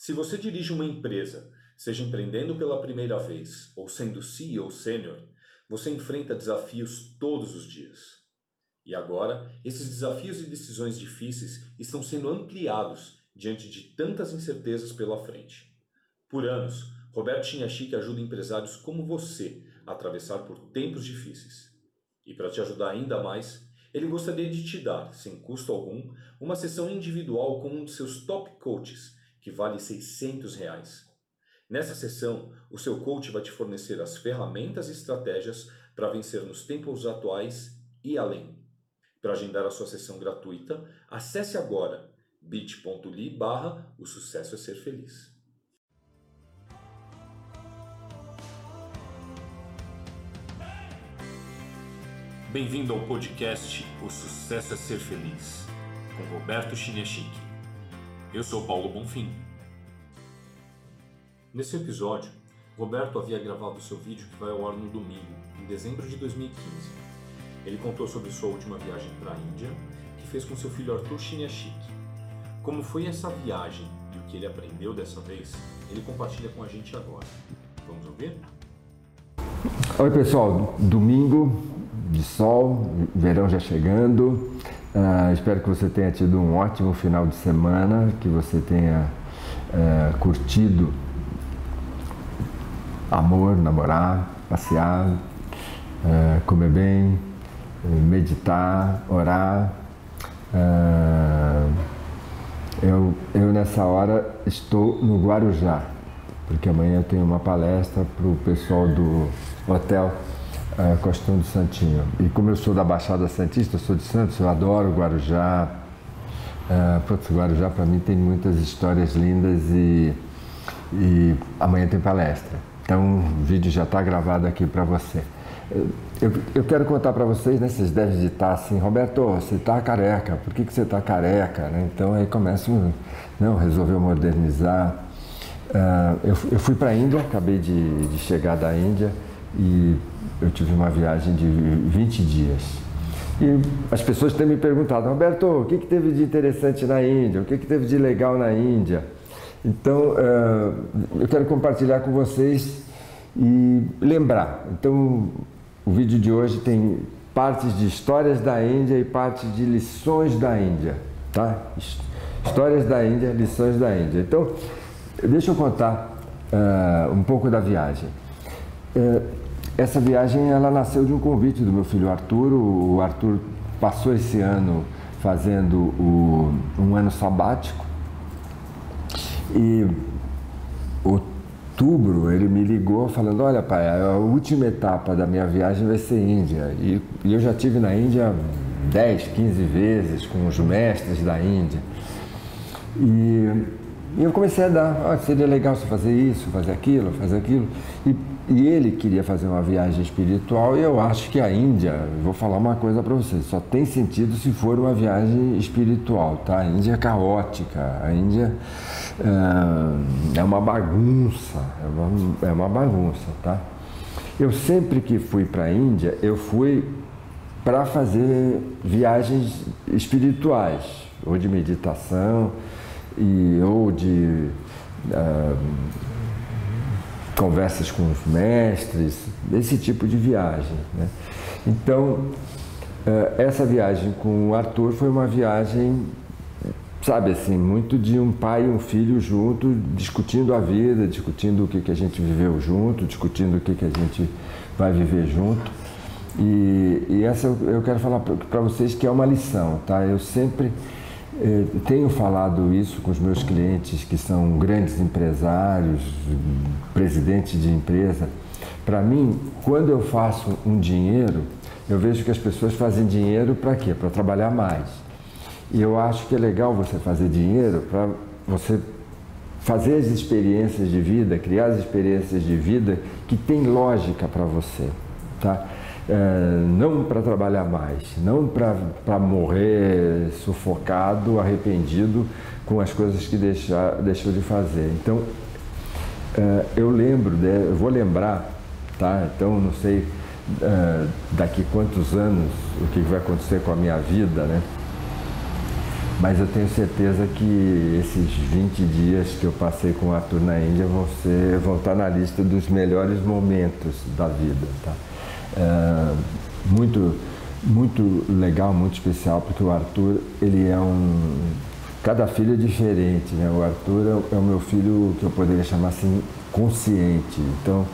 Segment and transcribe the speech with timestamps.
[0.00, 5.20] Se você dirige uma empresa, seja empreendendo pela primeira vez ou sendo CEO sênior,
[5.68, 8.22] você enfrenta desafios todos os dias.
[8.86, 15.24] E agora, esses desafios e decisões difíceis estão sendo ampliados diante de tantas incertezas pela
[15.24, 15.76] frente.
[16.28, 21.72] Por anos, Roberto Chinachique ajuda empresários como você a atravessar por tempos difíceis.
[22.24, 26.54] E para te ajudar ainda mais, ele gostaria de te dar, sem custo algum, uma
[26.54, 29.17] sessão individual com um de seus top coaches
[29.48, 31.08] que vale 600 reais.
[31.70, 36.66] Nessa sessão, o seu coach vai te fornecer as ferramentas e estratégias para vencer nos
[36.66, 38.62] tempos atuais e além.
[39.22, 45.34] Para agendar a sua sessão gratuita, acesse agora bit.ly barra o sucesso é ser feliz.
[52.52, 55.66] Bem-vindo ao podcast O Sucesso é Ser Feliz,
[56.16, 57.47] com Roberto Chiniachique.
[58.32, 59.30] Eu sou Paulo Bonfim.
[61.54, 62.30] Nesse episódio,
[62.76, 66.62] Roberto havia gravado seu vídeo que vai ao ar no domingo, em dezembro de 2015.
[67.64, 69.70] Ele contou sobre sua última viagem para a Índia,
[70.18, 71.90] que fez com seu filho Arthur Chiniachique.
[72.62, 75.54] Como foi essa viagem e o que ele aprendeu dessa vez,
[75.90, 77.26] ele compartilha com a gente agora.
[77.86, 78.36] Vamos ouvir?
[79.98, 81.62] Oi pessoal, domingo
[82.10, 84.52] de sol, verão já chegando.
[84.94, 89.06] Uh, espero que você tenha tido um ótimo final de semana, que você tenha
[89.68, 90.94] uh, curtido
[93.10, 97.18] amor, namorar, passear, uh, comer bem,
[97.84, 99.72] meditar, orar.
[102.82, 105.82] eu, eu nessa hora estou no Guarujá,
[106.46, 109.28] porque amanhã eu tenho uma palestra para o pessoal do
[109.66, 110.14] hotel
[110.78, 112.04] é, Costão do Santinho.
[112.20, 115.68] E como eu sou da Baixada Santista, sou de Santos, eu adoro Guarujá.
[116.70, 120.12] É, Putz, Guarujá para mim tem muitas histórias lindas e,
[120.92, 122.58] e amanhã tem palestra.
[122.84, 125.22] Então o vídeo já está gravado aqui para você.
[126.20, 130.36] Eu, eu, quero contar para vocês, né, vocês devem estar assim, Roberto, você está careca,
[130.36, 131.68] por que, que você está careca?
[131.68, 131.90] Né?
[131.94, 132.70] Então aí começa,
[133.38, 134.96] não, resolveu modernizar.
[135.68, 139.12] Uh, eu, eu fui para a Índia, acabei de, de chegar da Índia
[139.56, 139.96] e
[140.40, 142.62] eu tive uma viagem de 20 dias.
[143.40, 143.60] E
[143.90, 147.40] as pessoas têm me perguntado, Roberto, o que, que teve de interessante na Índia?
[147.40, 149.04] O que, que teve de legal na Índia?
[149.64, 150.74] Então, uh,
[151.20, 152.82] eu quero compartilhar com vocês
[153.36, 154.66] e lembrar.
[154.72, 155.28] Então,
[155.84, 156.98] o vídeo de hoje tem
[157.32, 160.96] partes de histórias da Índia e partes de lições da Índia,
[161.32, 161.58] tá?
[162.44, 164.20] Histórias da Índia, lições da Índia.
[164.20, 164.52] Então,
[165.22, 166.18] deixa eu contar
[166.52, 168.08] uh, um pouco da viagem.
[168.96, 169.22] Uh,
[169.78, 172.52] essa viagem ela nasceu de um convite do meu filho Arthur.
[172.52, 173.38] O Arthur
[173.80, 174.84] passou esse ano
[175.20, 177.86] fazendo o, um ano sabático.
[179.54, 179.86] E
[181.04, 186.18] outubro ele me ligou falando olha pai a última etapa da minha viagem vai ser
[186.18, 186.74] Índia.
[186.80, 188.34] E, e eu já tive na Índia
[188.90, 191.78] 10, 15 vezes com os mestres da Índia.
[192.96, 193.64] E,
[194.18, 197.68] e eu comecei a dar oh, seria legal você fazer isso fazer aquilo fazer aquilo.
[198.04, 198.16] E
[198.48, 202.56] e ele queria fazer uma viagem espiritual e eu acho que a Índia, vou falar
[202.56, 206.60] uma coisa para vocês, só tem sentido se for uma viagem espiritual, tá?
[206.60, 208.54] A Índia é caótica, a Índia
[209.20, 213.60] é, é uma bagunça, é uma, é uma bagunça, tá?
[214.40, 216.84] Eu sempre que fui para a Índia, eu fui
[217.64, 220.84] para fazer viagens espirituais,
[221.26, 222.52] ou de meditação,
[223.18, 224.48] e, ou de
[225.10, 225.56] uh,
[227.38, 229.16] conversas com os mestres,
[229.52, 230.76] esse tipo de viagem.
[230.92, 231.08] Né?
[231.66, 232.26] Então,
[233.06, 236.04] eh, essa viagem com o Arthur foi uma viagem,
[237.00, 241.68] sabe assim, muito de um pai e um filho junto, discutindo a vida, discutindo o
[241.68, 244.28] que, que a gente viveu junto, discutindo o que, que a gente
[244.76, 245.70] vai viver junto.
[246.38, 250.04] E, e essa eu quero falar para vocês que é uma lição, tá?
[250.04, 250.72] Eu sempre
[251.40, 256.00] eh, tenho falado isso com os meus clientes que são grandes empresários,
[256.92, 258.28] presidentes de empresa.
[258.84, 261.42] Para mim, quando eu faço um dinheiro,
[261.88, 263.94] eu vejo que as pessoas fazem dinheiro para quê?
[263.94, 264.86] Para trabalhar mais.
[265.70, 268.08] E eu acho que é legal você fazer dinheiro para
[268.46, 268.80] você
[269.60, 274.88] fazer as experiências de vida, criar as experiências de vida que tem lógica para você,
[275.40, 275.66] tá?
[276.08, 282.26] É, não para trabalhar mais, não para morrer sufocado, arrependido
[282.64, 284.90] com as coisas que deixar, deixou de fazer.
[285.00, 285.22] Então,
[286.36, 288.50] é, eu lembro, eu vou lembrar,
[288.98, 289.28] tá?
[289.34, 290.06] Então, não sei
[290.62, 292.50] é, daqui quantos anos
[292.80, 294.62] o que vai acontecer com a minha vida, né?
[296.20, 300.58] Mas eu tenho certeza que esses 20 dias que eu passei com o Arthur na
[300.58, 304.66] Índia vão, ser, vão estar na lista dos melhores momentos da vida.
[304.84, 304.92] Tá?
[305.56, 306.14] É,
[306.66, 307.16] muito,
[307.62, 311.36] muito legal, muito especial, porque o Arthur, ele é um...
[312.02, 313.50] Cada filho é diferente, né?
[313.50, 316.22] O Arthur é, é o meu filho que eu poderia chamar assim,
[316.52, 317.40] consciente.
[317.60, 317.84] Então,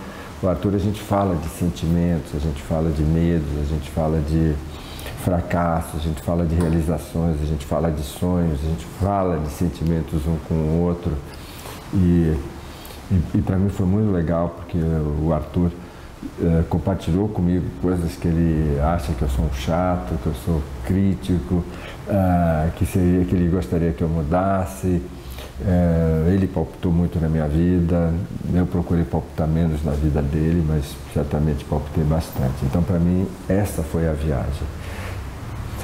[0.43, 4.21] o Arthur a gente fala de sentimentos, a gente fala de medos, a gente fala
[4.21, 4.55] de
[5.25, 9.49] fracassos, a gente fala de realizações, a gente fala de sonhos, a gente fala de
[9.51, 11.13] sentimentos um com o outro.
[11.95, 12.37] E,
[13.11, 15.71] e, e para mim foi muito legal porque o Arthur
[16.43, 21.65] eh, compartilhou comigo coisas que ele acha que eu sou chato, que eu sou crítico,
[22.09, 25.01] uh, que, seria, que ele gostaria que eu mudasse.
[25.61, 28.13] Uh, ele palpitou muito na minha vida,
[28.53, 32.65] eu procurei palpitar menos na vida dele, mas certamente palpitei bastante.
[32.65, 34.67] Então, para mim, essa foi a viagem.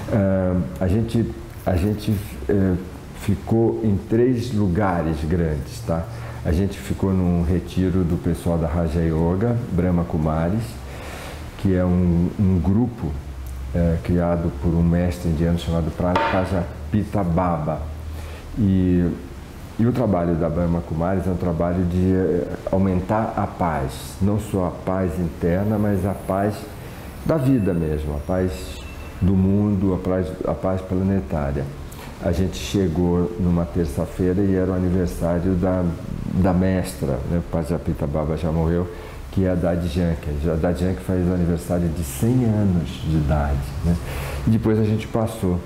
[0.08, 1.24] Uh, a gente,
[1.64, 2.76] a gente uh,
[3.20, 6.04] ficou em três lugares grandes, tá?
[6.42, 10.64] A gente ficou num retiro do pessoal da Raja Yoga, Brahma Kumaris,
[11.58, 17.82] que é um, um grupo uh, criado por um mestre indiano chamado Prajapita Baba.
[18.58, 19.06] E,
[19.78, 24.68] e o trabalho da Brahma Kumaris é um trabalho de aumentar a paz, não só
[24.68, 26.54] a paz interna, mas a paz
[27.26, 28.78] da vida mesmo, a paz
[29.20, 31.66] do mundo, a paz, a paz planetária.
[32.22, 35.82] A gente chegou numa terça-feira e era o aniversário da,
[36.34, 37.40] da mestra, né?
[37.50, 38.86] Pajapita Baba já morreu,
[39.32, 40.28] que é a Dadi Jank.
[40.50, 43.58] A Dadi Jank faz aniversário de 100 anos de idade.
[43.84, 43.96] Né?
[44.46, 45.58] E depois a gente passou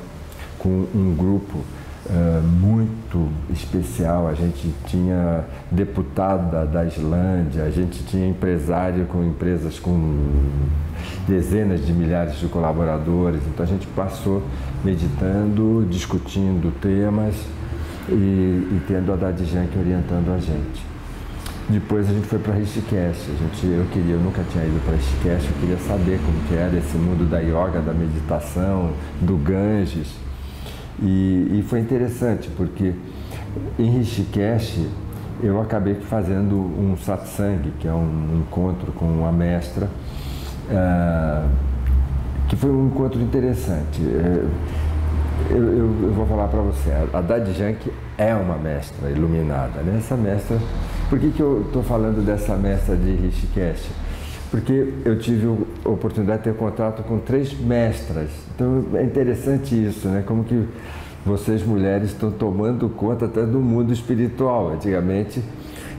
[0.59, 1.59] com um grupo
[2.07, 4.29] uh, muito especial.
[4.29, 10.19] A gente tinha deputada da Islândia, a gente tinha empresário com empresas com
[11.27, 13.41] dezenas de milhares de colaboradores.
[13.47, 14.43] Então a gente passou
[14.85, 17.35] meditando, discutindo temas
[18.09, 20.95] e, e tendo a Dadi Jank orientando a gente.
[21.69, 23.31] Depois a gente foi para Rishikesh.
[23.31, 26.55] A gente, eu queria, eu nunca tinha ido para Rishikesh, eu queria saber como que
[26.55, 28.93] era esse mundo da yoga, da meditação,
[29.23, 30.24] do Ganges.
[31.03, 32.95] E, e foi interessante porque
[33.79, 34.87] em Rishikesh
[35.43, 39.89] eu acabei fazendo um satsang, que é um encontro com uma mestra,
[40.71, 41.49] uh,
[42.49, 44.01] que foi um encontro interessante.
[44.01, 44.49] Uh,
[45.51, 49.97] eu, eu, eu, vou falar para você, a Dadi Jank é uma mestra iluminada, né?
[49.99, 50.57] Essa mestra,
[51.11, 53.91] por que, que eu estou falando dessa mestra de Rishikesh?
[54.55, 55.49] Porque eu tive
[55.85, 58.31] a oportunidade de ter contato com três mestras.
[58.55, 60.23] Então é interessante isso, né?
[60.25, 60.65] Como que
[61.27, 64.73] vocês mulheres estão tomando conta até do mundo espiritual.
[64.73, 65.43] Antigamente,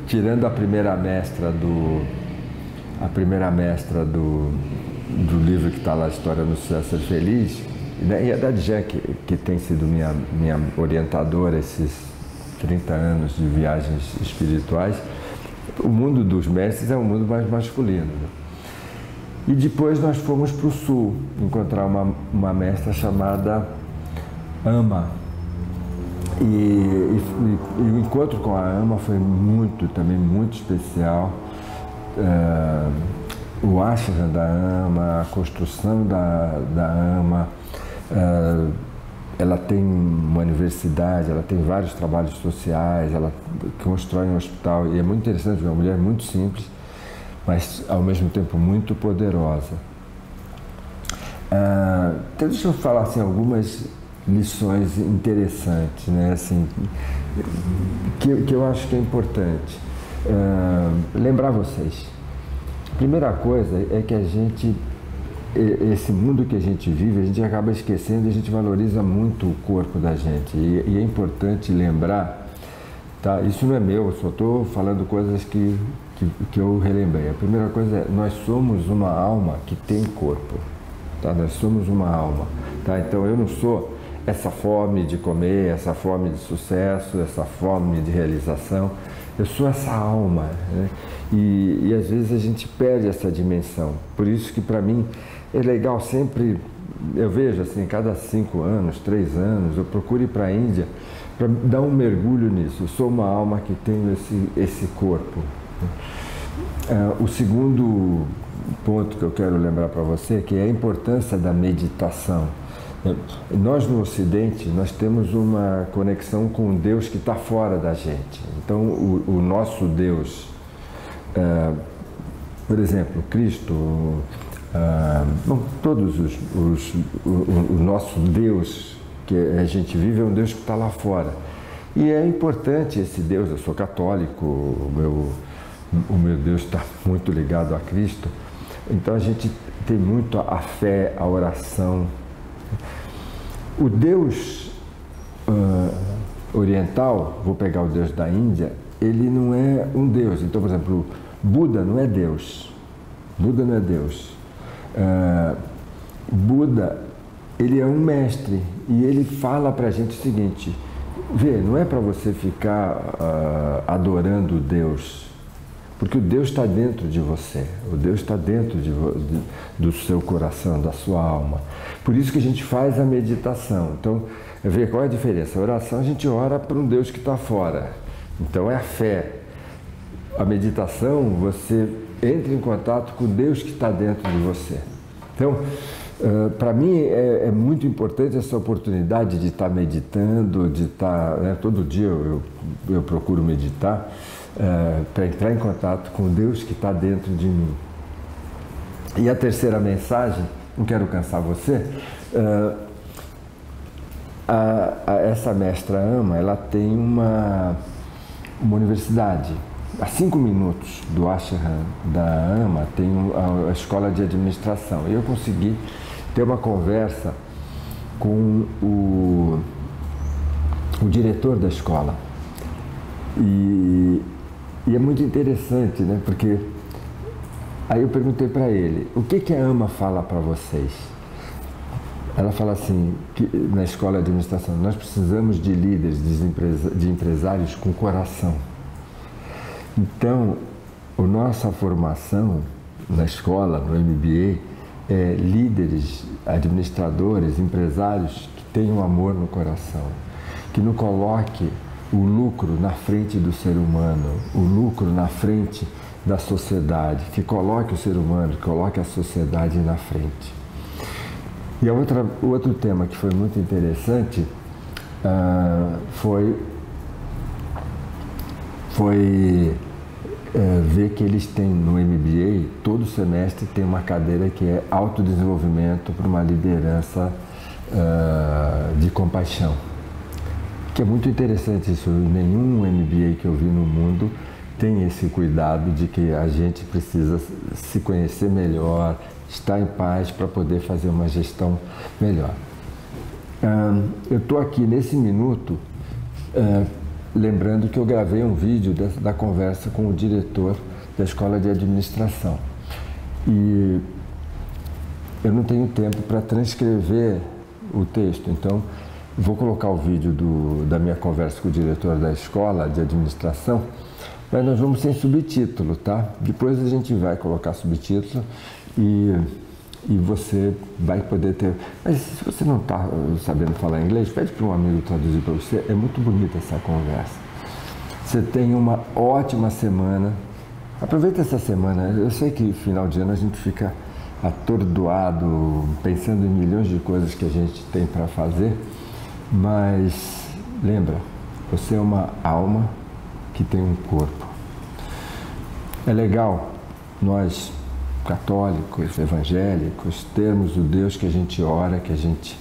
[0.08, 2.02] tirando a primeira mestra do
[3.02, 4.50] a primeira mestra do,
[5.10, 7.62] do livro que está lá, História do Sucesso Feliz,
[8.02, 8.24] né?
[8.24, 8.98] e a Dad Jack,
[9.28, 11.92] que tem sido minha, minha orientadora esses
[12.62, 14.96] 30 anos de viagens espirituais,
[15.84, 18.45] o mundo dos mestres é um mundo mais masculino.
[19.48, 23.68] E depois nós fomos para o sul encontrar uma, uma mestra chamada
[24.66, 25.08] Ama.
[26.42, 27.22] E, e,
[27.78, 31.32] e, o encontro com a Ama foi muito, também muito especial.
[32.18, 32.90] É,
[33.64, 37.48] o ashram da Ama, a construção da, da Ama,
[38.12, 38.68] é,
[39.38, 43.32] ela tem uma universidade, ela tem vários trabalhos sociais, ela
[43.84, 46.68] constrói um hospital e é muito interessante, uma mulher muito simples,
[47.46, 49.74] mas ao mesmo tempo muito poderosa.
[51.52, 53.86] Uh, então deixa eu falar assim, algumas
[54.28, 56.32] lições interessantes, né?
[56.34, 56.68] assim,
[58.20, 59.80] que, que eu acho que é importante.
[60.26, 62.08] Uh, lembrar vocês.
[62.98, 64.74] Primeira coisa é que a gente,
[65.92, 69.46] esse mundo que a gente vive, a gente acaba esquecendo e a gente valoriza muito
[69.46, 70.58] o corpo da gente.
[70.58, 72.48] E, e é importante lembrar,
[73.22, 73.42] tá?
[73.42, 75.78] isso não é meu, eu só estou falando coisas que,
[76.16, 77.30] que, que eu relembrei.
[77.30, 80.56] A primeira coisa é, nós somos uma alma que tem corpo.
[81.22, 81.34] Tá?
[81.34, 82.46] Nós somos uma alma.
[82.86, 83.00] Tá?
[83.00, 83.94] Então eu não sou
[84.26, 88.92] essa fome de comer, essa fome de sucesso, essa fome de realização.
[89.38, 90.50] Eu sou essa alma.
[90.72, 90.90] Né?
[91.32, 93.94] E, e às vezes a gente perde essa dimensão.
[94.16, 95.06] Por isso que para mim
[95.54, 96.60] é legal sempre,
[97.16, 100.88] eu vejo assim, cada cinco anos, três anos, eu procuro ir para a Índia
[101.38, 102.84] para dar um mergulho nisso.
[102.84, 105.42] Eu sou uma alma que tem esse, esse corpo.
[106.90, 108.26] Uh, o segundo
[108.86, 112.48] ponto que eu quero lembrar para você é que é a importância da meditação.
[113.52, 118.42] Nós no Ocidente, nós temos uma conexão com Deus que está fora da gente.
[118.58, 120.48] Então, o, o nosso Deus,
[121.36, 121.72] é,
[122.68, 124.24] por exemplo, Cristo,
[124.74, 130.34] é, bom, todos os, os o, o, nosso Deus que a gente vive é um
[130.34, 131.32] Deus que está lá fora.
[131.96, 135.30] E é importante esse Deus, eu sou católico, meu,
[136.10, 138.30] o meu Deus está muito ligado a Cristo,
[138.90, 139.52] então a gente
[139.86, 142.08] tem muito a fé, a oração.
[143.78, 144.72] O Deus
[145.48, 145.94] uh,
[146.54, 150.42] oriental, vou pegar o Deus da Índia, ele não é um Deus.
[150.42, 151.06] Então, por exemplo,
[151.44, 152.72] Buda não é Deus.
[153.38, 154.32] Buda não é Deus.
[154.96, 155.56] Uh,
[156.32, 157.02] Buda,
[157.60, 160.76] ele é um mestre e ele fala para a gente o seguinte:
[161.34, 165.28] vê, não é para você ficar uh, adorando Deus,
[165.98, 169.42] porque o Deus está dentro de você, o Deus está dentro de, de,
[169.80, 171.62] do seu coração, da sua alma.
[172.04, 173.94] Por isso que a gente faz a meditação.
[174.00, 174.24] Então,
[174.64, 175.58] vê qual é a diferença?
[175.58, 177.94] A oração a gente ora para um Deus que está fora.
[178.40, 179.32] Então é a fé.
[180.38, 181.88] A meditação, você
[182.22, 184.78] entra em contato com Deus que está dentro de você.
[185.34, 185.52] Então,
[186.20, 191.36] uh, para mim é, é, muito importante essa oportunidade de estar tá meditando, de estar.
[191.36, 192.42] Tá, né, todo dia eu,
[192.90, 194.12] eu, eu procuro meditar
[194.56, 197.76] uh, para entrar em contato com Deus que está dentro de mim.
[199.18, 200.46] E a terceira mensagem,
[200.78, 201.86] não quero cansar você,
[202.34, 202.78] uh,
[204.48, 207.76] a, a, essa mestra Ama, ela tem uma
[208.62, 209.54] uma universidade.
[210.00, 211.60] A cinco minutos do ashram
[212.06, 213.10] da AMA tem
[213.68, 215.08] a, escola de administração.
[215.08, 215.76] E eu consegui
[216.34, 217.34] ter uma conversa
[218.20, 219.60] com o,
[221.02, 222.16] o diretor da escola.
[223.38, 223.42] E,
[224.88, 226.22] e, é muito interessante, né?
[226.24, 226.58] Porque
[227.90, 230.92] aí eu perguntei para ele, o que, que a AMA fala para vocês?
[232.38, 236.20] Ela fala assim, que na escola de administração, nós precisamos de líderes,
[236.96, 238.56] de empresários com coração.
[239.98, 240.58] Então,
[241.18, 242.62] a nossa formação
[243.10, 244.60] na escola, no MBA,
[245.10, 250.02] é líderes, administradores, empresários que tenham amor no coração,
[250.74, 251.70] que não coloque
[252.14, 255.88] o lucro na frente do ser humano, o lucro na frente
[256.26, 260.54] da sociedade, que coloque o ser humano, que coloque a sociedade na frente.
[261.82, 264.42] E outra, outro tema que foi muito interessante
[265.24, 266.56] uh, foi,
[268.92, 269.76] foi
[270.56, 276.12] uh, ver que eles têm no MBA, todo semestre tem uma cadeira que é autodesenvolvimento
[276.14, 277.32] para uma liderança
[277.92, 279.95] uh, de compaixão.
[280.96, 282.10] Que é muito interessante isso.
[282.10, 284.32] Nenhum MBA que eu vi no mundo
[284.80, 287.38] tem esse cuidado de que a gente precisa
[287.76, 291.78] se conhecer melhor, estar em paz para poder fazer uma gestão
[292.20, 292.54] melhor.
[294.32, 295.78] eu estou aqui nesse minuto
[296.54, 296.88] uh,
[297.36, 300.78] lembrando que eu gravei um vídeo da, da conversa com o diretor
[301.18, 302.58] da escola de administração
[303.46, 304.00] e
[305.44, 307.42] eu não tenho tempo para transcrever
[307.94, 308.82] o texto, então
[309.38, 313.84] vou colocar o vídeo do, da minha conversa com o diretor da escola de administração
[314.52, 316.30] mas nós vamos sem subtítulo, tá?
[316.40, 318.44] Depois a gente vai colocar subtítulo
[318.98, 319.34] e,
[320.08, 321.74] e você vai poder ter.
[322.04, 323.10] Mas se você não está
[323.44, 325.84] sabendo falar inglês, pede para um amigo traduzir para você.
[325.90, 327.34] É muito bonita essa conversa.
[328.26, 330.32] Você tem uma ótima semana.
[331.02, 332.16] Aproveita essa semana.
[332.18, 333.94] Eu sei que final de ano a gente fica
[334.44, 338.74] atordoado, pensando em milhões de coisas que a gente tem para fazer,
[339.52, 340.46] mas
[340.84, 341.16] lembra,
[341.72, 342.90] você é uma alma
[343.54, 344.46] que tem um corpo.
[346.06, 346.72] É legal
[347.22, 347.72] nós,
[348.26, 352.58] católicos, evangélicos, termos o Deus que a gente ora, que a gente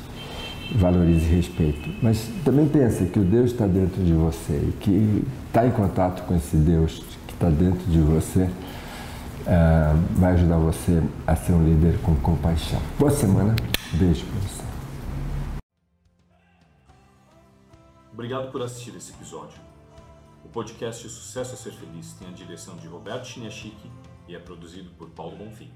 [0.74, 1.90] valoriza e respeita.
[2.02, 5.70] Mas também pensa que o Deus está dentro de você e que estar tá em
[5.70, 8.48] contato com esse Deus que está dentro de você
[9.46, 12.80] é, vai ajudar você a ser um líder com compaixão.
[12.98, 13.54] Boa semana,
[13.92, 14.73] beijo para você.
[18.24, 19.60] Obrigado por assistir esse episódio
[20.54, 23.90] podcast Sucesso a Ser Feliz tem a direção de Roberto Chiniachique
[24.28, 25.68] e é produzido por Paulo Bonfim.